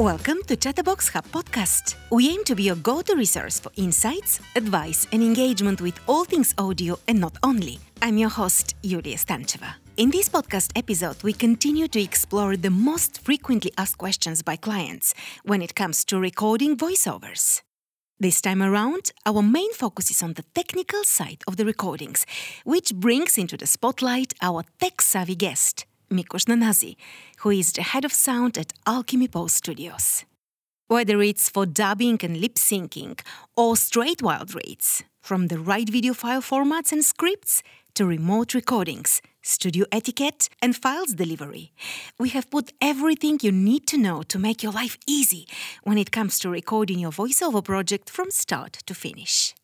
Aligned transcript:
Welcome 0.00 0.38
to 0.46 0.56
Chatterbox 0.56 1.10
Hub 1.10 1.26
podcast. 1.26 1.96
We 2.10 2.30
aim 2.30 2.42
to 2.44 2.54
be 2.54 2.62
your 2.62 2.76
go 2.76 3.02
to 3.02 3.14
resource 3.14 3.60
for 3.60 3.70
insights, 3.76 4.40
advice, 4.56 5.06
and 5.12 5.22
engagement 5.22 5.82
with 5.82 6.00
all 6.08 6.24
things 6.24 6.54
audio 6.56 6.98
and 7.06 7.20
not 7.20 7.36
only. 7.42 7.78
I'm 8.00 8.16
your 8.16 8.30
host, 8.30 8.76
Yulia 8.82 9.18
Stancheva. 9.18 9.74
In 9.98 10.08
this 10.10 10.30
podcast 10.30 10.70
episode, 10.74 11.22
we 11.22 11.34
continue 11.34 11.86
to 11.88 12.00
explore 12.00 12.56
the 12.56 12.70
most 12.70 13.20
frequently 13.20 13.72
asked 13.76 13.98
questions 13.98 14.40
by 14.40 14.56
clients 14.56 15.12
when 15.44 15.60
it 15.60 15.74
comes 15.74 16.06
to 16.06 16.18
recording 16.18 16.78
voiceovers. 16.78 17.60
This 18.18 18.40
time 18.40 18.62
around, 18.62 19.12
our 19.26 19.42
main 19.42 19.74
focus 19.74 20.10
is 20.10 20.22
on 20.22 20.32
the 20.32 20.44
technical 20.54 21.04
side 21.04 21.42
of 21.46 21.58
the 21.58 21.66
recordings, 21.66 22.24
which 22.64 22.94
brings 22.94 23.36
into 23.36 23.58
the 23.58 23.66
spotlight 23.66 24.32
our 24.40 24.64
tech 24.78 25.02
savvy 25.02 25.34
guest, 25.34 25.84
Mikush 26.12 26.46
Nanazi, 26.46 26.96
who 27.38 27.50
is 27.50 27.72
the 27.72 27.82
head 27.82 28.04
of 28.04 28.12
sound 28.12 28.58
at 28.58 28.72
Alchemy 28.84 29.28
Post 29.28 29.56
Studios. 29.56 30.24
Whether 30.88 31.22
it's 31.22 31.48
for 31.48 31.66
dubbing 31.66 32.18
and 32.24 32.38
lip 32.38 32.56
syncing 32.56 33.20
or 33.56 33.76
straight 33.76 34.20
wild 34.20 34.52
reads, 34.52 35.04
from 35.20 35.46
the 35.46 35.60
right 35.60 35.88
video 35.88 36.12
file 36.12 36.42
formats 36.42 36.90
and 36.90 37.04
scripts 37.04 37.62
to 37.94 38.04
remote 38.04 38.54
recordings, 38.54 39.22
studio 39.40 39.86
etiquette, 39.92 40.48
and 40.60 40.74
files 40.74 41.14
delivery, 41.14 41.70
we 42.18 42.30
have 42.30 42.50
put 42.50 42.72
everything 42.80 43.38
you 43.40 43.52
need 43.52 43.86
to 43.86 43.96
know 43.96 44.24
to 44.24 44.38
make 44.38 44.64
your 44.64 44.72
life 44.72 44.98
easy 45.06 45.46
when 45.84 45.96
it 45.96 46.10
comes 46.10 46.40
to 46.40 46.50
recording 46.50 46.98
your 46.98 47.12
voiceover 47.12 47.62
project 47.62 48.10
from 48.10 48.32
start 48.32 48.72
to 48.86 48.94
finish. 48.94 49.54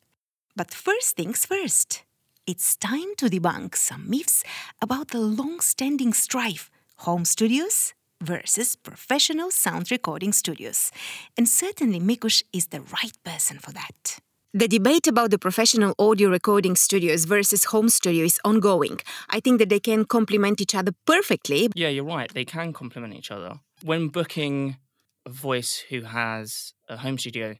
But 0.54 0.72
first 0.72 1.16
things 1.16 1.44
first 1.44 2.04
it's 2.46 2.76
time 2.76 3.14
to 3.16 3.26
debunk 3.28 3.74
some 3.74 4.08
myths 4.08 4.44
about 4.80 5.08
the 5.08 5.18
long 5.18 5.58
standing 5.58 6.12
strife 6.12 6.70
home 6.98 7.24
studios 7.24 7.92
versus 8.22 8.76
professional 8.76 9.50
sound 9.50 9.90
recording 9.90 10.32
studios. 10.32 10.92
And 11.36 11.48
certainly 11.48 11.98
Mikush 11.98 12.44
is 12.52 12.66
the 12.66 12.80
right 12.80 13.12
person 13.24 13.58
for 13.58 13.72
that. 13.72 14.20
The 14.54 14.68
debate 14.68 15.08
about 15.08 15.32
the 15.32 15.38
professional 15.38 15.94
audio 15.98 16.30
recording 16.30 16.76
studios 16.76 17.24
versus 17.24 17.64
home 17.64 17.88
studio 17.88 18.24
is 18.24 18.38
ongoing. 18.44 19.00
I 19.28 19.40
think 19.40 19.58
that 19.58 19.68
they 19.68 19.80
can 19.80 20.04
complement 20.04 20.60
each 20.60 20.74
other 20.74 20.92
perfectly. 21.04 21.68
Yeah, 21.74 21.88
you're 21.88 22.04
right. 22.04 22.32
They 22.32 22.44
can 22.44 22.72
complement 22.72 23.14
each 23.14 23.32
other. 23.32 23.60
When 23.82 24.08
booking 24.08 24.76
a 25.26 25.30
voice 25.30 25.84
who 25.90 26.02
has 26.02 26.74
a 26.88 26.96
home 26.96 27.18
studio, 27.18 27.56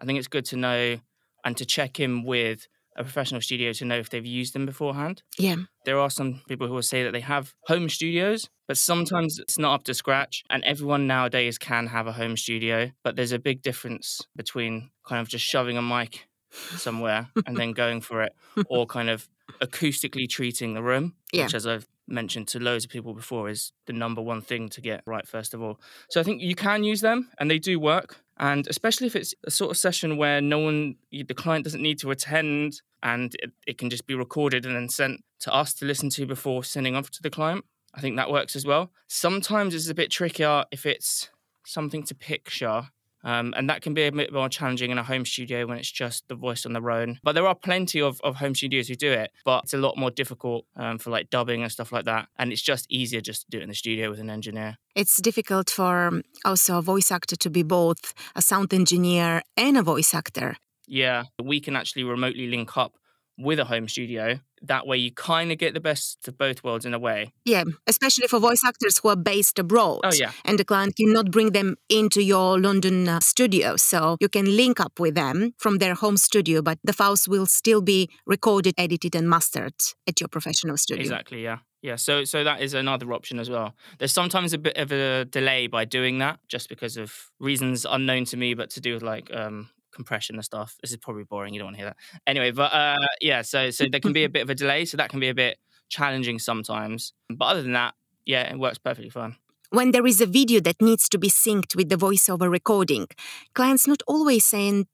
I 0.00 0.04
think 0.04 0.18
it's 0.18 0.28
good 0.28 0.44
to 0.46 0.56
know 0.56 1.00
and 1.44 1.56
to 1.56 1.66
check 1.66 1.98
in 1.98 2.22
with 2.22 2.68
a 2.98 3.02
professional 3.04 3.40
studio 3.40 3.72
to 3.72 3.84
know 3.86 3.96
if 3.96 4.10
they've 4.10 4.26
used 4.26 4.52
them 4.54 4.66
beforehand. 4.66 5.22
Yeah. 5.38 5.56
There 5.86 5.98
are 5.98 6.10
some 6.10 6.42
people 6.48 6.66
who 6.66 6.74
will 6.74 6.82
say 6.82 7.02
that 7.04 7.12
they 7.12 7.20
have 7.20 7.54
home 7.62 7.88
studios, 7.88 8.50
but 8.66 8.76
sometimes 8.76 9.38
it's 9.38 9.58
not 9.58 9.72
up 9.74 9.84
to 9.84 9.94
scratch. 9.94 10.42
And 10.50 10.62
everyone 10.64 11.06
nowadays 11.06 11.56
can 11.58 11.86
have 11.86 12.06
a 12.06 12.12
home 12.12 12.36
studio, 12.36 12.90
but 13.04 13.16
there's 13.16 13.32
a 13.32 13.38
big 13.38 13.62
difference 13.62 14.26
between 14.36 14.90
kind 15.06 15.20
of 15.22 15.28
just 15.28 15.44
shoving 15.44 15.78
a 15.78 15.82
mic 15.82 16.28
somewhere 16.50 17.28
and 17.46 17.56
then 17.56 17.72
going 17.72 18.00
for 18.00 18.22
it, 18.22 18.32
or 18.68 18.84
kind 18.86 19.08
of 19.08 19.28
acoustically 19.62 20.28
treating 20.28 20.74
the 20.74 20.82
room, 20.82 21.14
Yeah. 21.32 21.44
which, 21.44 21.54
as 21.54 21.66
I've 21.66 21.86
mentioned 22.06 22.48
to 22.48 22.58
loads 22.58 22.84
of 22.84 22.90
people 22.90 23.14
before, 23.14 23.48
is 23.48 23.72
the 23.86 23.92
number 23.92 24.20
one 24.22 24.40
thing 24.40 24.68
to 24.70 24.80
get 24.80 25.02
right, 25.06 25.26
first 25.26 25.54
of 25.54 25.62
all. 25.62 25.78
So 26.10 26.20
I 26.20 26.24
think 26.24 26.40
you 26.42 26.54
can 26.54 26.84
use 26.84 27.00
them 27.00 27.30
and 27.38 27.50
they 27.50 27.58
do 27.58 27.78
work. 27.78 28.16
And 28.38 28.66
especially 28.68 29.06
if 29.08 29.16
it's 29.16 29.34
a 29.44 29.50
sort 29.50 29.70
of 29.72 29.76
session 29.76 30.16
where 30.16 30.40
no 30.40 30.58
one, 30.60 30.96
the 31.10 31.34
client 31.34 31.64
doesn't 31.64 31.82
need 31.82 31.98
to 32.00 32.10
attend 32.10 32.80
and 33.02 33.34
it, 33.36 33.52
it 33.66 33.78
can 33.78 33.90
just 33.90 34.06
be 34.06 34.14
recorded 34.14 34.66
and 34.66 34.74
then 34.74 34.88
sent 34.88 35.24
to 35.40 35.54
us 35.54 35.74
to 35.74 35.84
listen 35.84 36.10
to 36.10 36.26
before 36.26 36.64
sending 36.64 36.96
off 36.96 37.10
to 37.10 37.22
the 37.22 37.30
client. 37.30 37.64
I 37.94 38.00
think 38.00 38.16
that 38.16 38.30
works 38.30 38.54
as 38.54 38.64
well. 38.64 38.90
Sometimes 39.08 39.74
it's 39.74 39.88
a 39.88 39.94
bit 39.94 40.10
trickier 40.10 40.64
if 40.70 40.86
it's 40.86 41.30
something 41.64 42.02
to 42.04 42.14
picture. 42.14 42.88
Um, 43.24 43.52
and 43.56 43.68
that 43.68 43.82
can 43.82 43.94
be 43.94 44.06
a 44.06 44.12
bit 44.12 44.32
more 44.32 44.48
challenging 44.48 44.92
in 44.92 44.98
a 44.98 45.02
home 45.02 45.24
studio 45.24 45.66
when 45.66 45.76
it's 45.76 45.90
just 45.90 46.28
the 46.28 46.36
voice 46.36 46.64
on 46.64 46.72
their 46.72 46.88
own. 46.90 47.18
But 47.24 47.34
there 47.34 47.48
are 47.48 47.54
plenty 47.54 48.00
of, 48.00 48.20
of 48.22 48.36
home 48.36 48.54
studios 48.54 48.86
who 48.86 48.94
do 48.94 49.10
it, 49.10 49.32
but 49.44 49.64
it's 49.64 49.74
a 49.74 49.78
lot 49.78 49.96
more 49.96 50.10
difficult 50.10 50.66
um, 50.76 50.98
for 50.98 51.10
like 51.10 51.28
dubbing 51.28 51.62
and 51.62 51.72
stuff 51.72 51.90
like 51.90 52.04
that. 52.04 52.28
And 52.38 52.52
it's 52.52 52.62
just 52.62 52.86
easier 52.88 53.20
just 53.20 53.42
to 53.42 53.50
do 53.50 53.58
it 53.58 53.62
in 53.64 53.68
the 53.70 53.74
studio 53.74 54.08
with 54.10 54.20
an 54.20 54.30
engineer. 54.30 54.78
It's 54.94 55.20
difficult 55.20 55.68
for 55.68 56.06
um, 56.06 56.22
also 56.44 56.78
a 56.78 56.82
voice 56.82 57.10
actor 57.10 57.36
to 57.36 57.50
be 57.50 57.64
both 57.64 58.14
a 58.36 58.40
sound 58.40 58.72
engineer 58.72 59.42
and 59.56 59.76
a 59.76 59.82
voice 59.82 60.14
actor. 60.14 60.56
Yeah, 60.88 61.24
we 61.42 61.60
can 61.60 61.76
actually 61.76 62.04
remotely 62.04 62.48
link 62.48 62.76
up 62.76 62.94
with 63.38 63.58
a 63.60 63.64
home 63.64 63.88
studio. 63.88 64.40
That 64.62 64.86
way, 64.86 64.96
you 64.96 65.12
kind 65.12 65.52
of 65.52 65.58
get 65.58 65.72
the 65.74 65.80
best 65.80 66.26
of 66.26 66.36
both 66.36 66.64
worlds 66.64 66.84
in 66.84 66.92
a 66.92 66.98
way. 66.98 67.32
Yeah, 67.44 67.62
especially 67.86 68.26
for 68.26 68.40
voice 68.40 68.64
actors 68.64 68.98
who 68.98 69.08
are 69.10 69.16
based 69.16 69.60
abroad. 69.60 70.00
Oh, 70.02 70.12
yeah. 70.12 70.32
And 70.44 70.58
the 70.58 70.64
client 70.64 70.96
cannot 70.96 71.30
bring 71.30 71.52
them 71.52 71.76
into 71.88 72.20
your 72.20 72.58
London 72.58 73.08
uh, 73.08 73.20
studio. 73.20 73.76
So 73.76 74.16
you 74.20 74.28
can 74.28 74.56
link 74.56 74.80
up 74.80 74.98
with 74.98 75.14
them 75.14 75.52
from 75.58 75.78
their 75.78 75.94
home 75.94 76.16
studio, 76.16 76.60
but 76.60 76.78
the 76.82 76.92
files 76.92 77.28
will 77.28 77.46
still 77.46 77.80
be 77.80 78.10
recorded, 78.26 78.74
edited, 78.76 79.14
and 79.14 79.30
mastered 79.30 79.74
at 80.08 80.20
your 80.20 80.28
professional 80.28 80.76
studio. 80.76 81.02
Exactly, 81.02 81.44
yeah. 81.44 81.58
Yeah, 81.80 81.94
so 81.94 82.24
so 82.24 82.42
that 82.42 82.60
is 82.60 82.74
another 82.74 83.12
option 83.12 83.38
as 83.38 83.48
well. 83.48 83.72
There's 84.00 84.12
sometimes 84.12 84.52
a 84.52 84.58
bit 84.58 84.76
of 84.76 84.90
a 84.90 85.26
delay 85.26 85.68
by 85.68 85.84
doing 85.84 86.18
that, 86.18 86.40
just 86.48 86.68
because 86.68 86.96
of 86.96 87.30
reasons 87.38 87.86
unknown 87.88 88.24
to 88.26 88.36
me, 88.36 88.54
but 88.54 88.70
to 88.70 88.80
do 88.80 88.94
with 88.94 89.04
like 89.04 89.32
um, 89.32 89.70
compression 90.00 90.36
and 90.36 90.44
stuff. 90.44 90.76
This 90.80 90.90
is 90.92 90.96
probably 90.96 91.24
boring. 91.32 91.52
You 91.52 91.60
don't 91.60 91.68
want 91.70 91.76
to 91.78 91.82
hear 91.82 91.90
that. 91.92 91.98
Anyway, 92.32 92.50
but 92.52 92.70
uh, 92.82 93.06
yeah, 93.20 93.42
so 93.42 93.70
so 93.76 93.84
there 93.92 94.00
can 94.06 94.14
be 94.20 94.24
a 94.24 94.32
bit 94.36 94.42
of 94.46 94.50
a 94.50 94.54
delay, 94.54 94.84
so 94.84 94.96
that 94.96 95.10
can 95.10 95.20
be 95.20 95.28
a 95.28 95.38
bit 95.44 95.58
challenging 95.88 96.38
sometimes. 96.38 97.12
But 97.38 97.46
other 97.52 97.62
than 97.62 97.72
that, 97.80 97.94
yeah, 98.24 98.52
it 98.52 98.58
works 98.58 98.78
perfectly 98.78 99.10
fine. 99.10 99.36
When 99.70 99.90
there 99.90 100.06
is 100.06 100.20
a 100.20 100.26
video 100.26 100.60
that 100.60 100.80
needs 100.80 101.08
to 101.10 101.18
be 101.18 101.30
synced 101.44 101.76
with 101.76 101.88
the 101.90 101.96
voiceover 102.06 102.48
recording, 102.50 103.06
clients 103.54 103.86
not 103.86 104.02
always 104.06 104.44
send 104.46 104.86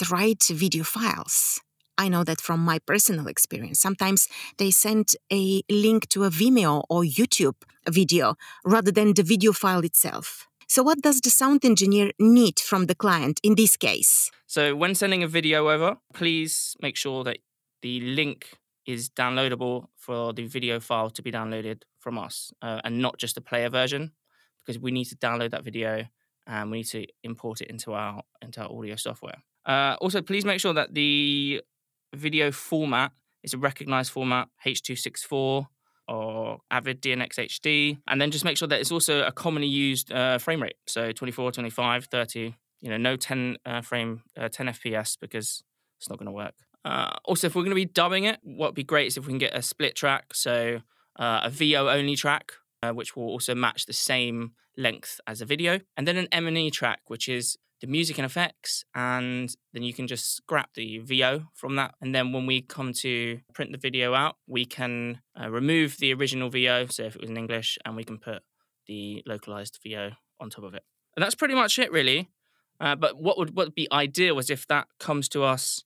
the 0.00 0.08
right 0.10 0.42
video 0.64 0.84
files. 0.84 1.60
I 1.96 2.08
know 2.08 2.24
that 2.24 2.40
from 2.40 2.60
my 2.60 2.78
personal 2.78 3.26
experience. 3.26 3.80
Sometimes 3.80 4.28
they 4.58 4.70
send 4.70 5.06
a 5.32 5.62
link 5.70 6.08
to 6.10 6.24
a 6.24 6.30
Vimeo 6.30 6.84
or 6.88 7.02
YouTube 7.02 7.58
video 7.88 8.36
rather 8.64 8.92
than 8.92 9.14
the 9.14 9.22
video 9.22 9.52
file 9.52 9.84
itself. 9.90 10.46
So, 10.70 10.82
what 10.82 11.00
does 11.00 11.22
the 11.22 11.30
sound 11.30 11.64
engineer 11.64 12.10
need 12.18 12.60
from 12.60 12.86
the 12.86 12.94
client 12.94 13.40
in 13.42 13.54
this 13.54 13.74
case? 13.74 14.30
So 14.46 14.76
when 14.76 14.94
sending 14.94 15.22
a 15.22 15.26
video 15.26 15.70
over, 15.70 15.96
please 16.12 16.76
make 16.82 16.94
sure 16.94 17.24
that 17.24 17.38
the 17.80 18.00
link 18.00 18.58
is 18.86 19.08
downloadable 19.08 19.86
for 19.96 20.34
the 20.34 20.46
video 20.46 20.78
file 20.78 21.08
to 21.10 21.22
be 21.22 21.32
downloaded 21.32 21.82
from 21.98 22.18
us, 22.18 22.52
uh, 22.60 22.82
and 22.84 22.98
not 22.98 23.16
just 23.18 23.34
the 23.34 23.40
player 23.40 23.70
version, 23.70 24.12
because 24.64 24.78
we 24.78 24.90
need 24.90 25.06
to 25.06 25.16
download 25.16 25.52
that 25.52 25.64
video 25.64 26.04
and 26.46 26.70
we 26.70 26.78
need 26.78 26.84
to 26.84 27.06
import 27.22 27.62
it 27.62 27.68
into 27.68 27.94
our 27.94 28.22
into 28.42 28.60
our 28.60 28.70
audio 28.70 28.96
software. 28.96 29.42
Uh, 29.64 29.96
also, 30.02 30.20
please 30.20 30.44
make 30.44 30.60
sure 30.60 30.74
that 30.74 30.92
the 30.92 31.62
video 32.14 32.50
format 32.50 33.12
is 33.42 33.54
a 33.54 33.58
recognized 33.58 34.12
format, 34.12 34.48
H264 34.66 35.66
or 36.08 36.58
Avid 36.70 37.02
DNX 37.02 37.38
HD, 37.38 37.98
and 38.08 38.20
then 38.20 38.30
just 38.30 38.44
make 38.44 38.56
sure 38.56 38.68
that 38.68 38.80
it's 38.80 38.90
also 38.90 39.22
a 39.22 39.32
commonly 39.32 39.68
used 39.68 40.10
uh, 40.10 40.38
frame 40.38 40.62
rate, 40.62 40.76
so 40.86 41.12
24, 41.12 41.52
25, 41.52 42.06
30. 42.06 42.54
You 42.80 42.90
know, 42.90 42.96
no 42.96 43.16
10 43.16 43.56
uh, 43.66 43.80
frame, 43.80 44.22
uh, 44.36 44.48
10 44.48 44.68
FPS 44.68 45.18
because 45.20 45.64
it's 45.98 46.08
not 46.08 46.18
going 46.18 46.26
to 46.26 46.32
work. 46.32 46.54
Uh, 46.84 47.10
also, 47.24 47.48
if 47.48 47.54
we're 47.54 47.62
going 47.62 47.70
to 47.70 47.74
be 47.74 47.84
dubbing 47.84 48.24
it, 48.24 48.38
what 48.42 48.68
would 48.68 48.74
be 48.74 48.84
great 48.84 49.08
is 49.08 49.16
if 49.16 49.26
we 49.26 49.32
can 49.32 49.38
get 49.38 49.56
a 49.56 49.62
split 49.62 49.96
track, 49.96 50.32
so 50.32 50.80
uh, 51.18 51.40
a 51.42 51.50
VO 51.50 51.88
only 51.88 52.14
track, 52.14 52.52
uh, 52.82 52.92
which 52.92 53.16
will 53.16 53.24
also 53.24 53.54
match 53.54 53.86
the 53.86 53.92
same 53.92 54.52
length 54.76 55.20
as 55.26 55.40
a 55.40 55.44
video, 55.44 55.80
and 55.96 56.06
then 56.06 56.16
an 56.16 56.28
M&E 56.30 56.70
track, 56.70 57.00
which 57.08 57.28
is 57.28 57.58
the 57.80 57.86
music 57.86 58.18
and 58.18 58.24
effects, 58.26 58.84
and 58.94 59.54
then 59.72 59.82
you 59.82 59.94
can 59.94 60.06
just 60.06 60.34
scrap 60.34 60.74
the 60.74 60.98
VO 60.98 61.44
from 61.54 61.76
that. 61.76 61.94
And 62.00 62.14
then 62.14 62.32
when 62.32 62.46
we 62.46 62.60
come 62.60 62.92
to 62.94 63.40
print 63.54 63.72
the 63.72 63.78
video 63.78 64.14
out, 64.14 64.36
we 64.46 64.64
can 64.64 65.20
uh, 65.40 65.48
remove 65.48 65.98
the 65.98 66.12
original 66.12 66.50
VO, 66.50 66.86
so 66.86 67.04
if 67.04 67.14
it 67.14 67.20
was 67.20 67.30
in 67.30 67.36
English, 67.36 67.78
and 67.84 67.96
we 67.96 68.04
can 68.04 68.18
put 68.18 68.42
the 68.86 69.22
localized 69.26 69.78
VO 69.86 70.12
on 70.40 70.50
top 70.50 70.64
of 70.64 70.74
it. 70.74 70.82
And 71.16 71.22
that's 71.22 71.34
pretty 71.34 71.54
much 71.54 71.78
it, 71.78 71.92
really. 71.92 72.28
Uh, 72.80 72.94
but 72.94 73.20
what 73.20 73.38
would 73.38 73.56
what 73.56 73.74
be 73.74 73.88
ideal 73.90 74.36
was 74.36 74.50
if 74.50 74.66
that 74.68 74.86
comes 75.00 75.28
to 75.30 75.42
us 75.42 75.82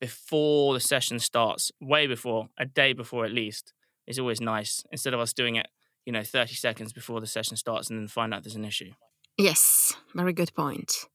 before 0.00 0.72
the 0.72 0.80
session 0.80 1.18
starts, 1.18 1.70
way 1.80 2.06
before, 2.06 2.48
a 2.58 2.64
day 2.64 2.92
before 2.92 3.24
at 3.24 3.32
least, 3.32 3.74
is 4.06 4.18
always 4.18 4.40
nice. 4.40 4.82
Instead 4.90 5.12
of 5.12 5.20
us 5.20 5.32
doing 5.34 5.56
it, 5.56 5.68
you 6.06 6.12
know, 6.12 6.22
30 6.22 6.54
seconds 6.54 6.92
before 6.92 7.20
the 7.20 7.26
session 7.26 7.56
starts 7.56 7.90
and 7.90 7.98
then 7.98 8.08
find 8.08 8.32
out 8.32 8.42
there's 8.42 8.56
an 8.56 8.64
issue. 8.64 8.92
Yes, 9.36 9.94
very 10.14 10.32
good 10.32 10.54
point. 10.54 11.06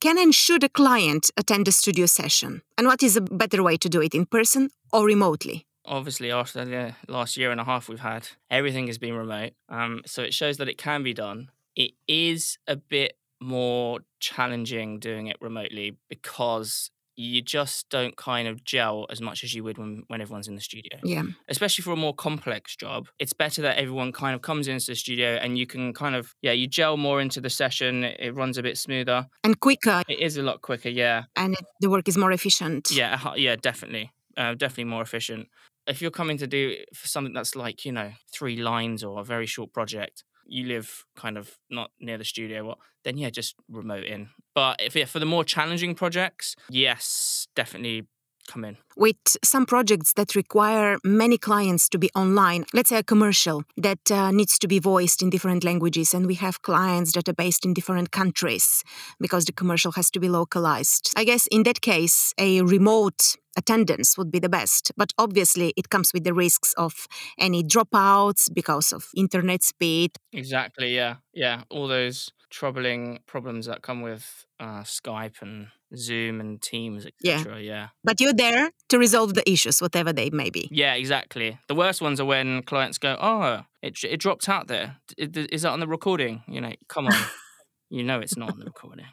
Can 0.00 0.18
and 0.18 0.34
should 0.34 0.64
a 0.64 0.68
client 0.68 1.30
attend 1.36 1.68
a 1.68 1.72
studio 1.72 2.06
session? 2.06 2.62
And 2.76 2.86
what 2.86 3.02
is 3.02 3.16
a 3.16 3.20
better 3.20 3.62
way 3.62 3.76
to 3.78 3.88
do 3.88 4.00
it 4.00 4.14
in 4.14 4.26
person 4.26 4.70
or 4.92 5.04
remotely? 5.06 5.66
Obviously, 5.86 6.30
after 6.30 6.64
the 6.64 6.94
last 7.08 7.36
year 7.36 7.50
and 7.50 7.60
a 7.60 7.64
half 7.64 7.88
we've 7.88 8.00
had, 8.00 8.28
everything 8.50 8.86
has 8.86 8.98
been 8.98 9.14
remote. 9.14 9.52
Um, 9.68 10.02
so 10.06 10.22
it 10.22 10.34
shows 10.34 10.56
that 10.56 10.68
it 10.68 10.78
can 10.78 11.02
be 11.02 11.12
done. 11.12 11.50
It 11.76 11.92
is 12.08 12.58
a 12.66 12.76
bit 12.76 13.16
more 13.40 14.00
challenging 14.20 14.98
doing 14.98 15.26
it 15.26 15.36
remotely 15.40 15.96
because 16.08 16.90
you 17.16 17.42
just 17.42 17.88
don't 17.90 18.16
kind 18.16 18.48
of 18.48 18.64
gel 18.64 19.06
as 19.10 19.20
much 19.20 19.44
as 19.44 19.54
you 19.54 19.62
would 19.64 19.78
when, 19.78 20.02
when 20.08 20.20
everyone's 20.20 20.48
in 20.48 20.54
the 20.54 20.60
studio. 20.60 20.98
Yeah. 21.02 21.22
Especially 21.48 21.82
for 21.82 21.92
a 21.92 21.96
more 21.96 22.14
complex 22.14 22.76
job, 22.76 23.08
it's 23.18 23.32
better 23.32 23.62
that 23.62 23.78
everyone 23.78 24.12
kind 24.12 24.34
of 24.34 24.42
comes 24.42 24.68
into 24.68 24.86
the 24.86 24.96
studio 24.96 25.34
and 25.36 25.58
you 25.58 25.66
can 25.66 25.92
kind 25.92 26.14
of, 26.14 26.34
yeah, 26.42 26.52
you 26.52 26.66
gel 26.66 26.96
more 26.96 27.20
into 27.20 27.40
the 27.40 27.50
session. 27.50 28.04
It 28.04 28.34
runs 28.34 28.58
a 28.58 28.62
bit 28.62 28.78
smoother. 28.78 29.26
And 29.42 29.58
quicker. 29.60 30.02
It 30.08 30.20
is 30.20 30.36
a 30.36 30.42
lot 30.42 30.62
quicker, 30.62 30.88
yeah. 30.88 31.24
And 31.36 31.54
it, 31.54 31.64
the 31.80 31.90
work 31.90 32.08
is 32.08 32.16
more 32.16 32.32
efficient. 32.32 32.90
Yeah, 32.90 33.34
yeah, 33.36 33.56
definitely. 33.56 34.10
Uh, 34.36 34.54
definitely 34.54 34.84
more 34.84 35.02
efficient. 35.02 35.48
If 35.86 36.00
you're 36.00 36.10
coming 36.10 36.38
to 36.38 36.46
do 36.46 36.76
for 36.94 37.06
something 37.06 37.34
that's 37.34 37.54
like, 37.54 37.84
you 37.84 37.92
know, 37.92 38.12
three 38.32 38.56
lines 38.56 39.04
or 39.04 39.20
a 39.20 39.24
very 39.24 39.46
short 39.46 39.72
project, 39.72 40.24
you 40.46 40.66
live 40.66 41.04
kind 41.16 41.36
of 41.36 41.58
not 41.70 41.90
near 42.00 42.18
the 42.18 42.24
studio, 42.24 42.64
well, 42.64 42.78
then 43.04 43.18
yeah, 43.18 43.30
just 43.30 43.54
remote 43.68 44.04
in. 44.04 44.28
But 44.54 44.80
if 44.80 44.96
yeah, 44.96 45.04
for 45.06 45.18
the 45.18 45.26
more 45.26 45.44
challenging 45.44 45.94
projects, 45.94 46.56
yes, 46.68 47.46
definitely 47.54 48.06
come 48.46 48.64
in. 48.64 48.76
With 48.96 49.16
some 49.42 49.66
projects 49.66 50.12
that 50.14 50.34
require 50.34 50.98
many 51.02 51.38
clients 51.38 51.88
to 51.90 51.98
be 51.98 52.10
online, 52.14 52.64
let's 52.72 52.90
say 52.90 52.98
a 52.98 53.02
commercial 53.02 53.64
that 53.76 54.10
uh, 54.10 54.30
needs 54.30 54.58
to 54.58 54.68
be 54.68 54.78
voiced 54.78 55.22
in 55.22 55.30
different 55.30 55.64
languages, 55.64 56.14
and 56.14 56.26
we 56.26 56.34
have 56.34 56.62
clients 56.62 57.12
that 57.12 57.28
are 57.28 57.34
based 57.34 57.64
in 57.64 57.74
different 57.74 58.10
countries 58.10 58.82
because 59.20 59.44
the 59.44 59.52
commercial 59.52 59.92
has 59.92 60.10
to 60.10 60.20
be 60.20 60.28
localized. 60.28 61.12
I 61.16 61.24
guess 61.24 61.46
in 61.48 61.62
that 61.64 61.80
case, 61.80 62.32
a 62.38 62.62
remote 62.62 63.36
attendance 63.56 64.16
would 64.18 64.30
be 64.30 64.38
the 64.38 64.48
best. 64.48 64.92
But 64.96 65.12
obviously, 65.18 65.72
it 65.76 65.90
comes 65.90 66.12
with 66.12 66.24
the 66.24 66.34
risks 66.34 66.72
of 66.74 67.06
any 67.38 67.62
dropouts 67.62 68.52
because 68.52 68.92
of 68.92 69.08
internet 69.16 69.62
speed. 69.62 70.12
Exactly. 70.32 70.94
Yeah. 70.94 71.16
Yeah. 71.32 71.62
All 71.70 71.88
those 71.88 72.30
troubling 72.50 73.18
problems 73.26 73.66
that 73.66 73.82
come 73.82 74.00
with 74.00 74.46
uh, 74.60 74.82
Skype 74.82 75.42
and 75.42 75.68
Zoom 75.96 76.40
and 76.40 76.62
Teams, 76.62 77.04
etc. 77.06 77.56
Yeah. 77.56 77.74
yeah. 77.74 77.88
But 78.04 78.20
you're 78.20 78.32
there 78.32 78.70
to 78.90 78.98
resolve 78.98 79.34
the 79.34 79.48
issues, 79.50 79.82
whatever 79.82 80.12
they 80.12 80.30
may 80.30 80.50
be. 80.50 80.68
Yeah, 80.70 80.94
exactly. 80.94 81.58
The 81.68 81.74
worst 81.74 82.00
ones 82.00 82.20
are 82.20 82.24
when 82.24 82.62
clients 82.62 82.98
go, 82.98 83.16
"Oh, 83.20 83.62
it 83.82 84.02
it 84.04 84.18
dropped 84.20 84.48
out 84.48 84.68
there. 84.68 84.98
Is 85.18 85.62
that 85.62 85.70
on 85.70 85.80
the 85.80 85.88
recording?" 85.88 86.42
You 86.46 86.60
know, 86.60 86.72
come 86.88 87.06
on. 87.06 87.14
you 87.90 88.04
know 88.04 88.20
it's 88.20 88.36
not 88.36 88.52
on 88.52 88.58
the 88.60 88.66
recording. 88.66 89.06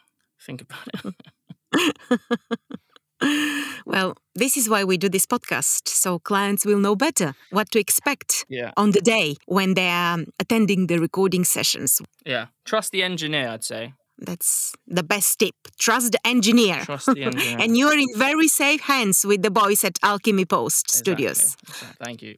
Think 0.46 0.62
about 0.62 0.88
it. 1.74 1.96
well, 3.86 4.16
this 4.36 4.58
is 4.58 4.70
why 4.70 4.84
we 4.84 4.98
do 4.98 5.10
this 5.10 5.26
podcast, 5.26 5.88
so 5.88 6.20
clients 6.20 6.66
will 6.66 6.80
know 6.80 6.96
better 6.96 7.34
what 7.52 7.72
to 7.72 7.80
expect 7.80 8.46
yeah. 8.50 8.72
on 8.78 8.92
the 8.92 9.02
day 9.02 9.36
when 9.46 9.74
they 9.74 9.90
are 9.90 10.20
attending 10.40 10.88
the 10.88 10.98
recording 10.98 11.44
sessions. 11.44 12.02
Yeah, 12.26 12.48
trust 12.66 12.92
the 12.92 13.04
engineer, 13.04 13.50
I'd 13.50 13.64
say. 13.64 13.94
That's 14.18 14.74
the 14.88 15.04
best 15.04 15.40
tip. 15.40 15.56
Trust 15.80 16.12
the 16.12 16.28
engineer. 16.28 16.82
Trust 16.86 17.08
the 17.08 17.24
engineer. 17.24 17.58
and 17.60 17.76
you're 17.76 17.98
in 17.98 18.08
very 18.18 18.48
safe 18.48 18.82
hands 18.82 19.26
with 19.26 19.42
the 19.42 19.52
boys 19.52 19.84
at 19.84 19.98
Alchemy 20.04 20.46
Post 20.46 20.86
exactly. 20.90 21.14
Studios. 21.14 21.58
Exactly. 21.68 22.06
Thank 22.06 22.22
you. 22.22 22.38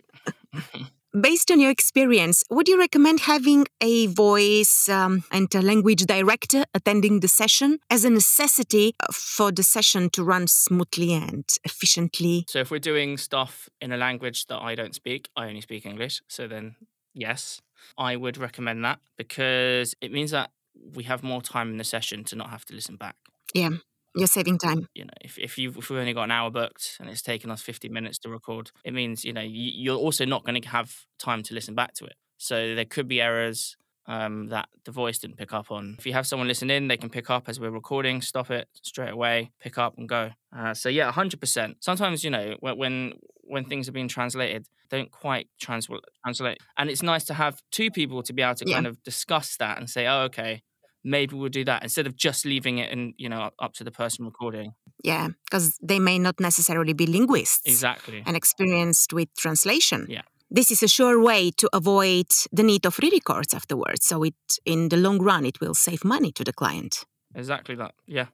Based 1.19 1.51
on 1.51 1.59
your 1.59 1.69
experience, 1.69 2.43
would 2.49 2.67
you 2.67 2.79
recommend 2.79 3.19
having 3.19 3.67
a 3.81 4.07
voice 4.07 4.89
um, 4.89 5.23
and 5.31 5.53
a 5.53 5.61
language 5.61 6.07
director 6.07 6.65
attending 6.73 7.19
the 7.19 7.27
session 7.27 7.77
as 7.91 8.03
a 8.03 8.09
necessity 8.09 8.95
for 9.11 9.51
the 9.51 9.61
session 9.61 10.09
to 10.09 10.23
run 10.23 10.47
smoothly 10.47 11.13
and 11.13 11.45
efficiently? 11.63 12.45
So, 12.49 12.61
if 12.61 12.71
we're 12.71 12.79
doing 12.79 13.17
stuff 13.17 13.69
in 13.79 13.91
a 13.91 13.97
language 13.97 14.47
that 14.47 14.59
I 14.59 14.73
don't 14.73 14.95
speak, 14.95 15.29
I 15.35 15.49
only 15.49 15.61
speak 15.61 15.85
English. 15.85 16.23
So, 16.27 16.47
then 16.47 16.77
yes, 17.13 17.61
I 17.95 18.15
would 18.15 18.37
recommend 18.37 18.83
that 18.83 18.97
because 19.15 19.93
it 20.01 20.11
means 20.11 20.31
that 20.31 20.49
we 20.95 21.03
have 21.03 21.21
more 21.21 21.43
time 21.43 21.69
in 21.69 21.77
the 21.77 21.83
session 21.83 22.23
to 22.23 22.35
not 22.35 22.49
have 22.49 22.65
to 22.65 22.73
listen 22.73 22.95
back. 22.95 23.17
Yeah. 23.53 23.69
You're 24.15 24.27
saving 24.27 24.57
time. 24.59 24.87
You 24.93 25.05
know, 25.05 25.13
if 25.21 25.37
if 25.37 25.57
you 25.57 25.69
if 25.77 25.89
we've 25.89 25.99
only 25.99 26.13
got 26.13 26.23
an 26.23 26.31
hour 26.31 26.51
booked 26.51 26.97
and 26.99 27.09
it's 27.09 27.21
taken 27.21 27.49
us 27.49 27.61
50 27.61 27.89
minutes 27.89 28.19
to 28.19 28.29
record, 28.29 28.71
it 28.83 28.93
means 28.93 29.25
you 29.25 29.33
know 29.33 29.41
you, 29.41 29.93
are 29.93 29.97
also 29.97 30.25
not 30.25 30.43
going 30.43 30.61
to 30.61 30.69
have 30.69 31.05
time 31.19 31.43
to 31.43 31.53
listen 31.53 31.75
back 31.75 31.93
to 31.95 32.05
it. 32.05 32.15
So 32.37 32.75
there 32.75 32.85
could 32.85 33.07
be 33.07 33.21
errors 33.21 33.75
um, 34.05 34.47
that 34.47 34.69
the 34.85 34.91
voice 34.91 35.17
didn't 35.17 35.37
pick 35.37 35.53
up 35.53 35.71
on. 35.71 35.95
If 35.97 36.05
you 36.05 36.13
have 36.13 36.27
someone 36.27 36.47
listen 36.47 36.69
in, 36.69 36.87
they 36.87 36.97
can 36.97 37.09
pick 37.09 37.29
up 37.29 37.47
as 37.47 37.59
we're 37.59 37.69
recording, 37.69 38.21
stop 38.21 38.51
it 38.51 38.67
straight 38.81 39.11
away, 39.11 39.51
pick 39.59 39.77
up 39.77 39.97
and 39.97 40.07
go. 40.07 40.31
Uh, 40.55 40.73
so 40.73 40.89
yeah, 40.89 41.11
100%. 41.11 41.75
Sometimes 41.79 42.23
you 42.23 42.29
know 42.29 42.55
when 42.59 43.13
when 43.45 43.65
things 43.65 43.89
are 43.89 43.93
being 43.93 44.07
translated, 44.07 44.67
don't 44.89 45.11
quite 45.11 45.47
trans- 45.59 45.87
translate, 46.23 46.59
and 46.77 46.89
it's 46.89 47.01
nice 47.01 47.23
to 47.25 47.33
have 47.33 47.61
two 47.71 47.89
people 47.89 48.21
to 48.23 48.33
be 48.33 48.41
able 48.41 48.55
to 48.55 48.65
yeah. 48.67 48.75
kind 48.75 48.87
of 48.87 49.01
discuss 49.03 49.57
that 49.57 49.79
and 49.79 49.89
say, 49.89 50.05
oh 50.05 50.21
okay 50.23 50.61
maybe 51.03 51.35
we'll 51.35 51.49
do 51.49 51.65
that 51.65 51.83
instead 51.83 52.07
of 52.07 52.15
just 52.15 52.45
leaving 52.45 52.77
it 52.77 52.91
and 52.91 53.13
you 53.17 53.29
know 53.29 53.51
up 53.59 53.73
to 53.73 53.83
the 53.83 53.91
person 53.91 54.25
recording. 54.25 54.73
Yeah 55.03 55.29
because 55.45 55.77
they 55.81 55.99
may 55.99 56.17
not 56.17 56.39
necessarily 56.39 56.93
be 56.93 57.05
linguists 57.05 57.61
exactly. 57.65 58.23
and 58.25 58.35
experienced 58.35 59.13
with 59.13 59.29
translation. 59.37 60.07
Yeah. 60.09 60.21
This 60.49 60.69
is 60.71 60.83
a 60.83 60.87
sure 60.87 61.19
way 61.19 61.51
to 61.51 61.69
avoid 61.73 62.27
the 62.51 62.63
need 62.63 62.85
of 62.85 62.99
re-records 62.99 63.53
afterwards 63.53 64.05
so 64.05 64.23
it 64.23 64.35
in 64.65 64.89
the 64.89 64.97
long 64.97 65.19
run 65.19 65.45
it 65.45 65.59
will 65.59 65.73
save 65.73 66.03
money 66.03 66.31
to 66.31 66.43
the 66.43 66.53
client. 66.53 67.05
Exactly 67.35 67.75
that 67.75 67.93
yeah. 68.07 68.27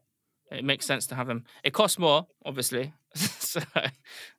It 0.52 0.66
makes 0.66 0.86
sense 0.86 1.06
to 1.08 1.16
have 1.16 1.28
them 1.28 1.44
it 1.64 1.74
costs 1.74 2.00
more 2.00 2.28
obviously 2.46 2.94
so 3.16 3.62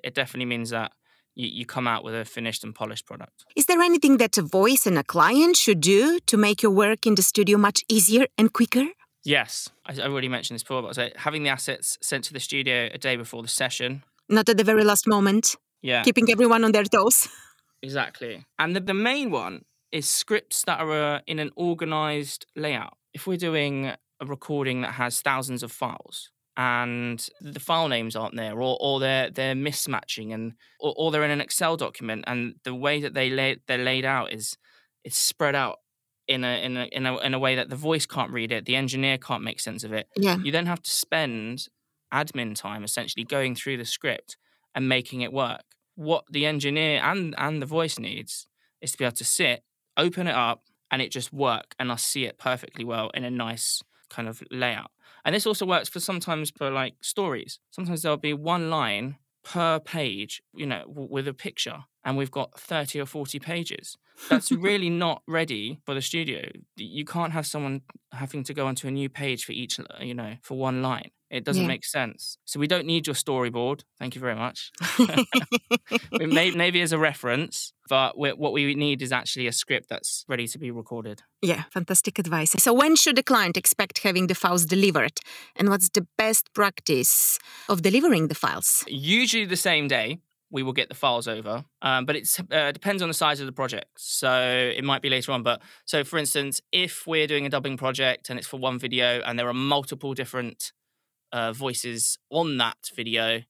it 0.02 0.14
definitely 0.14 0.46
means 0.46 0.70
that 0.70 0.92
you, 1.40 1.48
you 1.48 1.66
come 1.66 1.86
out 1.88 2.04
with 2.04 2.14
a 2.14 2.24
finished 2.24 2.62
and 2.64 2.74
polished 2.74 3.06
product. 3.06 3.44
Is 3.56 3.66
there 3.66 3.80
anything 3.80 4.18
that 4.18 4.36
a 4.38 4.42
voice 4.42 4.86
and 4.86 4.98
a 4.98 5.04
client 5.04 5.56
should 5.56 5.80
do 5.80 6.20
to 6.26 6.36
make 6.36 6.62
your 6.62 6.72
work 6.72 7.06
in 7.06 7.14
the 7.14 7.22
studio 7.22 7.58
much 7.58 7.82
easier 7.88 8.26
and 8.38 8.52
quicker? 8.52 8.86
Yes, 9.24 9.68
I, 9.86 9.98
already 10.00 10.28
mentioned 10.28 10.54
this 10.56 10.62
before, 10.62 10.82
but 10.82 10.94
so 10.94 11.08
having 11.16 11.42
the 11.42 11.50
assets 11.50 11.98
sent 12.00 12.24
to 12.24 12.32
the 12.32 12.40
studio 12.40 12.88
a 12.92 12.98
day 12.98 13.16
before 13.16 13.42
the 13.42 13.48
session. 13.48 14.02
Not 14.28 14.48
at 14.48 14.56
the 14.56 14.64
very 14.64 14.84
last 14.84 15.06
moment. 15.06 15.56
Yeah. 15.82 16.02
Keeping 16.02 16.30
everyone 16.30 16.64
on 16.64 16.72
their 16.72 16.84
toes. 16.84 17.28
Exactly. 17.82 18.44
And 18.58 18.76
the, 18.76 18.80
the 18.80 18.92
main 18.92 19.30
one 19.30 19.64
is 19.90 20.06
scripts 20.06 20.64
that 20.64 20.80
are 20.80 21.14
uh, 21.14 21.20
in 21.26 21.38
an 21.38 21.50
organized 21.56 22.44
layout. 22.54 22.98
If 23.14 23.26
we're 23.26 23.38
doing 23.38 23.86
a 23.86 24.26
recording 24.26 24.82
that 24.82 24.92
has 24.92 25.22
thousands 25.22 25.62
of 25.62 25.72
files, 25.72 26.30
and 26.56 27.28
the 27.40 27.60
file 27.60 27.88
names 27.88 28.16
aren't 28.16 28.36
there 28.36 28.60
or, 28.60 28.76
or 28.80 29.00
they're 29.00 29.30
they're 29.30 29.54
mismatching 29.54 30.34
and 30.34 30.52
or, 30.80 30.92
or 30.96 31.10
they're 31.10 31.24
in 31.24 31.30
an 31.30 31.40
excel 31.40 31.76
document 31.76 32.24
and 32.26 32.54
the 32.64 32.74
way 32.74 33.00
that 33.00 33.14
they 33.14 33.30
lay 33.30 33.56
they're 33.66 33.78
laid 33.78 34.04
out 34.04 34.32
is 34.32 34.56
it's 35.04 35.16
spread 35.16 35.54
out 35.54 35.78
in 36.26 36.44
a, 36.44 36.64
in 36.64 36.76
a 36.76 36.84
in 36.92 37.06
a 37.06 37.16
in 37.18 37.34
a 37.34 37.38
way 37.38 37.56
that 37.56 37.70
the 37.70 37.76
voice 37.76 38.06
can't 38.06 38.32
read 38.32 38.52
it 38.52 38.64
the 38.64 38.76
engineer 38.76 39.18
can't 39.18 39.42
make 39.42 39.60
sense 39.60 39.84
of 39.84 39.92
it. 39.92 40.06
Yeah. 40.16 40.38
You 40.42 40.52
then 40.52 40.66
have 40.66 40.82
to 40.82 40.90
spend 40.90 41.66
admin 42.12 42.54
time 42.54 42.84
essentially 42.84 43.24
going 43.24 43.54
through 43.54 43.78
the 43.78 43.84
script 43.84 44.36
and 44.74 44.88
making 44.88 45.22
it 45.22 45.32
work. 45.32 45.62
What 45.96 46.24
the 46.30 46.46
engineer 46.46 47.00
and 47.02 47.34
and 47.36 47.60
the 47.60 47.66
voice 47.66 47.98
needs 47.98 48.46
is 48.80 48.92
to 48.92 48.98
be 48.98 49.04
able 49.04 49.16
to 49.16 49.24
sit 49.24 49.64
open 49.96 50.26
it 50.26 50.34
up 50.34 50.62
and 50.90 51.02
it 51.02 51.10
just 51.10 51.32
work 51.32 51.74
and 51.78 51.92
i 51.92 51.96
see 51.96 52.24
it 52.24 52.38
perfectly 52.38 52.84
well 52.84 53.10
in 53.14 53.24
a 53.24 53.30
nice 53.30 53.82
kind 54.08 54.28
of 54.28 54.42
layout 54.50 54.90
and 55.24 55.34
this 55.34 55.46
also 55.46 55.66
works 55.66 55.88
for 55.88 56.00
sometimes 56.00 56.50
for 56.50 56.70
like 56.70 56.94
stories. 57.02 57.58
Sometimes 57.70 58.02
there'll 58.02 58.16
be 58.16 58.32
one 58.34 58.70
line 58.70 59.16
per 59.44 59.80
page, 59.80 60.42
you 60.54 60.66
know, 60.66 60.84
w- 60.86 61.08
with 61.10 61.28
a 61.28 61.34
picture, 61.34 61.84
and 62.04 62.16
we've 62.16 62.30
got 62.30 62.58
30 62.58 63.00
or 63.00 63.06
40 63.06 63.38
pages. 63.38 63.96
That's 64.28 64.52
really 64.68 64.90
not 64.90 65.22
ready 65.26 65.80
for 65.84 65.94
the 65.94 66.02
studio. 66.02 66.50
You 66.76 67.04
can't 67.04 67.32
have 67.32 67.46
someone 67.46 67.82
having 68.12 68.44
to 68.44 68.54
go 68.54 68.66
onto 68.66 68.88
a 68.88 68.90
new 68.90 69.08
page 69.08 69.44
for 69.44 69.52
each, 69.52 69.78
uh, 69.78 69.84
you 70.00 70.14
know, 70.14 70.36
for 70.42 70.58
one 70.58 70.82
line. 70.82 71.10
It 71.30 71.44
doesn't 71.44 71.62
yeah. 71.62 71.68
make 71.68 71.84
sense. 71.84 72.38
So 72.44 72.58
we 72.58 72.66
don't 72.66 72.86
need 72.86 73.06
your 73.06 73.14
storyboard. 73.14 73.82
Thank 74.00 74.16
you 74.16 74.20
very 74.20 74.34
much. 74.34 74.72
may, 76.12 76.50
maybe 76.50 76.82
as 76.82 76.90
a 76.90 76.98
reference, 76.98 77.72
but 77.88 78.18
what 78.18 78.52
we 78.52 78.74
need 78.74 79.00
is 79.00 79.12
actually 79.12 79.46
a 79.46 79.52
script 79.52 79.88
that's 79.88 80.24
ready 80.28 80.48
to 80.48 80.58
be 80.58 80.72
recorded. 80.72 81.22
Yeah, 81.40 81.64
fantastic 81.72 82.18
advice. 82.18 82.52
So 82.58 82.72
when 82.72 82.96
should 82.96 83.14
the 83.14 83.22
client 83.22 83.56
expect 83.56 83.98
having 83.98 84.26
the 84.26 84.34
files 84.34 84.64
delivered? 84.64 85.20
And 85.54 85.68
what's 85.68 85.88
the 85.88 86.06
best 86.18 86.52
practice 86.52 87.38
of 87.68 87.82
delivering 87.82 88.26
the 88.26 88.34
files? 88.34 88.84
Usually 88.88 89.44
the 89.44 89.56
same 89.56 89.86
day 89.86 90.18
we 90.50 90.62
will 90.62 90.72
get 90.72 90.88
the 90.88 90.94
files 90.94 91.28
over. 91.28 91.64
Um, 91.82 92.04
but 92.04 92.16
it 92.16 92.38
uh, 92.50 92.72
depends 92.72 93.02
on 93.02 93.08
the 93.08 93.14
size 93.14 93.40
of 93.40 93.46
the 93.46 93.52
project. 93.52 93.90
So 93.96 94.72
it 94.74 94.84
might 94.84 95.02
be 95.02 95.10
later 95.10 95.32
on. 95.32 95.42
But 95.42 95.62
so, 95.84 96.04
for 96.04 96.18
instance, 96.18 96.60
if 96.72 97.06
we're 97.06 97.26
doing 97.26 97.46
a 97.46 97.48
dubbing 97.48 97.76
project 97.76 98.30
and 98.30 98.38
it's 98.38 98.48
for 98.48 98.58
one 98.58 98.78
video 98.78 99.20
and 99.20 99.38
there 99.38 99.48
are 99.48 99.54
multiple 99.54 100.14
different 100.14 100.72
uh, 101.32 101.52
voices 101.52 102.18
on 102.30 102.56
that 102.58 102.90
video, 102.94 103.42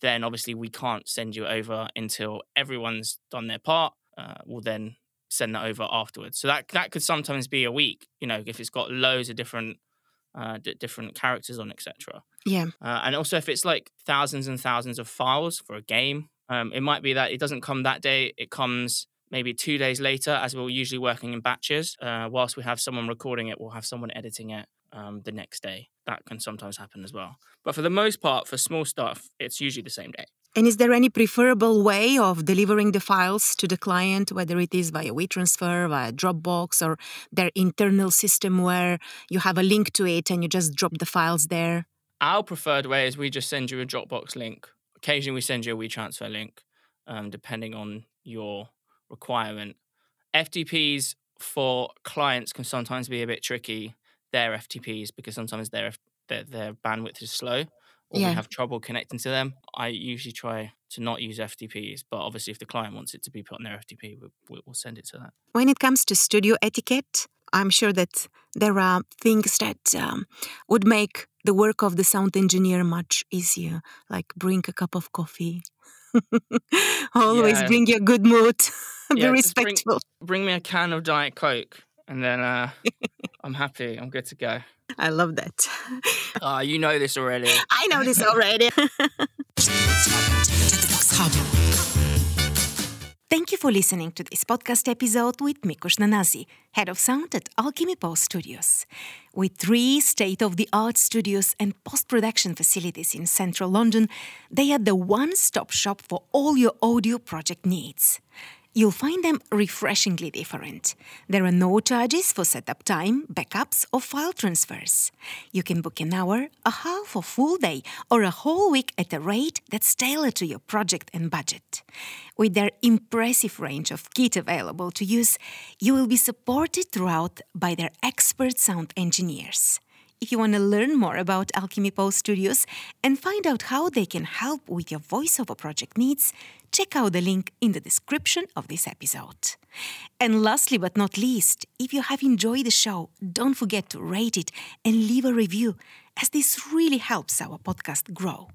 then 0.00 0.24
obviously 0.24 0.54
we 0.54 0.68
can't 0.68 1.08
send 1.08 1.36
you 1.36 1.46
over 1.46 1.88
until 1.94 2.42
everyone's 2.56 3.18
done 3.30 3.46
their 3.46 3.58
part. 3.58 3.92
Uh, 4.16 4.34
we'll 4.46 4.60
then 4.60 4.96
send 5.28 5.54
that 5.54 5.64
over 5.64 5.86
afterwards. 5.90 6.38
So 6.38 6.48
that 6.48 6.68
that 6.68 6.90
could 6.90 7.02
sometimes 7.02 7.48
be 7.48 7.64
a 7.64 7.72
week. 7.72 8.08
You 8.20 8.26
know, 8.26 8.42
if 8.46 8.58
it's 8.60 8.70
got 8.70 8.90
loads 8.90 9.28
of 9.28 9.36
different 9.36 9.78
uh, 10.34 10.58
d- 10.58 10.74
different 10.78 11.14
characters 11.14 11.58
on, 11.58 11.70
etc. 11.70 12.22
Yeah. 12.46 12.66
Uh, 12.80 13.02
and 13.04 13.14
also, 13.14 13.36
if 13.36 13.48
it's 13.48 13.64
like 13.64 13.90
thousands 14.06 14.48
and 14.48 14.60
thousands 14.60 14.98
of 14.98 15.08
files 15.08 15.58
for 15.58 15.76
a 15.76 15.82
game, 15.82 16.28
um, 16.48 16.72
it 16.72 16.82
might 16.82 17.02
be 17.02 17.12
that 17.14 17.30
it 17.32 17.40
doesn't 17.40 17.62
come 17.62 17.82
that 17.84 18.02
day. 18.02 18.32
It 18.36 18.50
comes 18.50 19.06
maybe 19.30 19.52
two 19.54 19.78
days 19.78 20.00
later, 20.00 20.30
as 20.30 20.56
we're 20.56 20.68
usually 20.68 20.98
working 20.98 21.32
in 21.32 21.40
batches. 21.40 21.96
Uh, 22.00 22.28
whilst 22.30 22.56
we 22.56 22.62
have 22.62 22.80
someone 22.80 23.08
recording 23.08 23.48
it, 23.48 23.60
we'll 23.60 23.70
have 23.70 23.86
someone 23.86 24.10
editing 24.14 24.50
it. 24.50 24.66
um, 24.92 25.22
the 25.24 25.32
next 25.32 25.62
day. 25.62 25.88
That 26.06 26.24
can 26.24 26.40
sometimes 26.40 26.76
happen 26.76 27.04
as 27.04 27.12
well. 27.12 27.36
But 27.64 27.74
for 27.74 27.82
the 27.82 27.90
most 27.90 28.20
part, 28.20 28.48
for 28.48 28.56
small 28.56 28.84
stuff, 28.84 29.28
it's 29.38 29.60
usually 29.60 29.82
the 29.82 29.90
same 29.90 30.12
day. 30.12 30.26
And 30.56 30.66
is 30.66 30.78
there 30.78 30.92
any 30.92 31.10
preferable 31.10 31.82
way 31.84 32.18
of 32.18 32.44
delivering 32.44 32.92
the 32.92 33.00
files 33.00 33.54
to 33.56 33.68
the 33.68 33.76
client, 33.76 34.32
whether 34.32 34.58
it 34.58 34.74
is 34.74 34.90
via 34.90 35.12
WeTransfer, 35.12 35.88
via 35.88 36.12
Dropbox, 36.12 36.84
or 36.84 36.96
their 37.30 37.50
internal 37.54 38.10
system 38.10 38.62
where 38.62 38.98
you 39.28 39.40
have 39.40 39.58
a 39.58 39.62
link 39.62 39.92
to 39.92 40.06
it 40.06 40.30
and 40.30 40.42
you 40.42 40.48
just 40.48 40.74
drop 40.74 40.98
the 40.98 41.06
files 41.06 41.48
there? 41.48 41.86
Our 42.20 42.42
preferred 42.42 42.86
way 42.86 43.06
is 43.06 43.16
we 43.16 43.30
just 43.30 43.48
send 43.48 43.70
you 43.70 43.80
a 43.80 43.86
Dropbox 43.86 44.34
link. 44.34 44.68
Occasionally, 44.98 45.34
we 45.34 45.40
send 45.40 45.64
you 45.64 45.74
a 45.74 45.78
WeTransfer 45.78 46.30
link, 46.30 46.62
um, 47.06 47.30
depending 47.30 47.74
on 47.74 48.04
your 48.24 48.68
requirement. 49.08 49.76
FTPs 50.34 51.14
for 51.38 51.90
clients 52.04 52.52
can 52.52 52.64
sometimes 52.64 53.08
be 53.08 53.22
a 53.22 53.26
bit 53.26 53.42
tricky. 53.42 53.94
Their 54.32 54.52
FTPs 54.52 55.08
because 55.16 55.34
sometimes 55.34 55.70
their 55.70 55.92
their, 56.28 56.44
their 56.44 56.72
bandwidth 56.74 57.22
is 57.22 57.30
slow 57.30 57.64
or 58.10 58.20
Yeah. 58.20 58.28
we 58.30 58.34
have 58.34 58.48
trouble 58.48 58.80
connecting 58.80 59.18
to 59.20 59.28
them. 59.28 59.54
I 59.74 59.88
usually 59.88 60.32
try 60.32 60.72
to 60.90 61.00
not 61.02 61.20
use 61.20 61.38
FTPs, 61.38 62.04
but 62.10 62.18
obviously, 62.18 62.50
if 62.52 62.58
the 62.58 62.66
client 62.66 62.94
wants 62.94 63.14
it 63.14 63.22
to 63.24 63.30
be 63.30 63.42
put 63.42 63.58
on 63.58 63.64
their 63.64 63.76
FTP, 63.78 64.18
we'll, 64.48 64.60
we'll 64.64 64.74
send 64.74 64.98
it 64.98 65.06
to 65.08 65.18
that. 65.18 65.32
When 65.52 65.68
it 65.68 65.78
comes 65.78 66.04
to 66.06 66.14
studio 66.14 66.56
etiquette, 66.62 67.26
I'm 67.52 67.70
sure 67.70 67.92
that 67.92 68.28
there 68.54 68.78
are 68.78 69.02
things 69.20 69.58
that 69.58 69.94
um, 69.94 70.26
would 70.68 70.86
make 70.86 71.26
the 71.44 71.54
work 71.54 71.82
of 71.82 71.96
the 71.96 72.04
sound 72.04 72.36
engineer 72.36 72.84
much 72.84 73.24
easier, 73.30 73.80
like 74.10 74.26
bring 74.36 74.62
a 74.68 74.72
cup 74.72 74.94
of 74.94 75.12
coffee. 75.12 75.62
Always 77.14 77.60
Yeah. 77.60 77.66
bring 77.66 77.86
your 77.86 78.00
good 78.00 78.24
mood. 78.24 78.56
Be 79.10 79.20
Yeah, 79.20 79.32
just 79.34 79.54
bring- 79.54 79.66
respectful. 79.66 80.00
Bring 80.22 80.44
me 80.44 80.52
a 80.52 80.60
can 80.60 80.92
of 80.92 81.02
Diet 81.02 81.34
Coke, 81.34 81.82
and 82.06 82.22
then 82.22 82.40
uh, 82.40 82.70
I'm 83.42 83.54
happy. 83.54 83.96
I'm 83.96 84.10
good 84.10 84.26
to 84.26 84.34
go. 84.34 84.60
I 84.98 85.10
love 85.10 85.36
that. 85.36 85.68
Ah, 86.40 86.60
you 86.60 86.78
know 86.78 86.98
this 86.98 87.16
already. 87.16 87.48
I 87.70 87.86
know 87.88 88.04
this 88.04 88.22
already. 88.22 88.70
Thank 93.30 93.52
you 93.52 93.58
for 93.58 93.72
listening 93.72 94.12
to 94.12 94.22
this 94.24 94.44
podcast 94.44 94.88
episode 94.88 95.40
with 95.40 95.62
Mikush 95.62 95.98
Nanazi, 95.98 96.46
head 96.72 96.88
of 96.88 96.98
sound 96.98 97.34
at 97.34 97.48
Alchemy 97.58 97.96
Post 97.96 98.22
Studios. 98.24 98.86
With 99.34 99.56
three 99.56 100.00
state 100.00 100.42
of 100.42 100.56
the 100.56 100.68
art 100.72 100.96
studios 100.96 101.56
and 101.58 101.72
post 101.82 102.08
production 102.08 102.54
facilities 102.54 103.14
in 103.14 103.26
central 103.26 103.70
London, 103.70 104.08
they 104.50 104.70
are 104.72 104.78
the 104.78 104.94
one 104.94 105.34
stop 105.34 105.70
shop 105.70 106.00
for 106.02 106.22
all 106.32 106.56
your 106.56 106.72
audio 106.82 107.18
project 107.18 107.66
needs. 107.66 108.20
You'll 108.78 108.92
find 108.92 109.24
them 109.24 109.40
refreshingly 109.50 110.30
different. 110.30 110.94
There 111.28 111.44
are 111.44 111.50
no 111.50 111.80
charges 111.80 112.32
for 112.32 112.44
setup 112.44 112.84
time, 112.84 113.26
backups, 113.26 113.84
or 113.92 114.00
file 114.00 114.32
transfers. 114.32 115.10
You 115.50 115.64
can 115.64 115.80
book 115.80 115.98
an 115.98 116.14
hour, 116.14 116.46
a 116.64 116.70
half 116.70 117.16
or 117.16 117.24
full 117.24 117.56
day, 117.56 117.82
or 118.08 118.22
a 118.22 118.30
whole 118.30 118.70
week 118.70 118.92
at 118.96 119.12
a 119.12 119.18
rate 119.18 119.60
that's 119.68 119.96
tailored 119.96 120.36
to 120.36 120.46
your 120.46 120.60
project 120.60 121.10
and 121.12 121.28
budget. 121.28 121.82
With 122.36 122.54
their 122.54 122.70
impressive 122.80 123.58
range 123.58 123.90
of 123.90 124.14
kit 124.14 124.36
available 124.36 124.92
to 124.92 125.04
use, 125.04 125.38
you 125.80 125.92
will 125.92 126.06
be 126.06 126.16
supported 126.16 126.92
throughout 126.92 127.40
by 127.56 127.74
their 127.74 127.90
expert 128.00 128.60
sound 128.60 128.94
engineers. 128.96 129.80
If 130.20 130.32
you 130.32 130.38
want 130.40 130.54
to 130.54 130.58
learn 130.58 130.98
more 130.98 131.16
about 131.16 131.52
Alchemy 131.54 131.92
Post 131.92 132.18
Studios 132.18 132.66
and 133.04 133.16
find 133.16 133.46
out 133.46 133.62
how 133.62 133.88
they 133.88 134.04
can 134.04 134.24
help 134.24 134.68
with 134.68 134.90
your 134.90 134.98
voiceover 134.98 135.56
project 135.56 135.96
needs, 135.96 136.32
check 136.72 136.96
out 136.96 137.12
the 137.12 137.20
link 137.20 137.52
in 137.60 137.70
the 137.70 137.80
description 137.80 138.44
of 138.56 138.66
this 138.66 138.88
episode. 138.88 139.54
And 140.18 140.42
lastly 140.42 140.76
but 140.76 140.96
not 140.96 141.18
least, 141.18 141.66
if 141.78 141.92
you 141.92 142.02
have 142.02 142.24
enjoyed 142.24 142.66
the 142.66 142.72
show, 142.72 143.10
don't 143.32 143.54
forget 143.54 143.90
to 143.90 144.00
rate 144.00 144.36
it 144.36 144.50
and 144.84 144.96
leave 144.96 145.24
a 145.24 145.32
review, 145.32 145.76
as 146.20 146.30
this 146.30 146.72
really 146.72 146.98
helps 146.98 147.40
our 147.40 147.56
podcast 147.56 148.12
grow. 148.12 148.48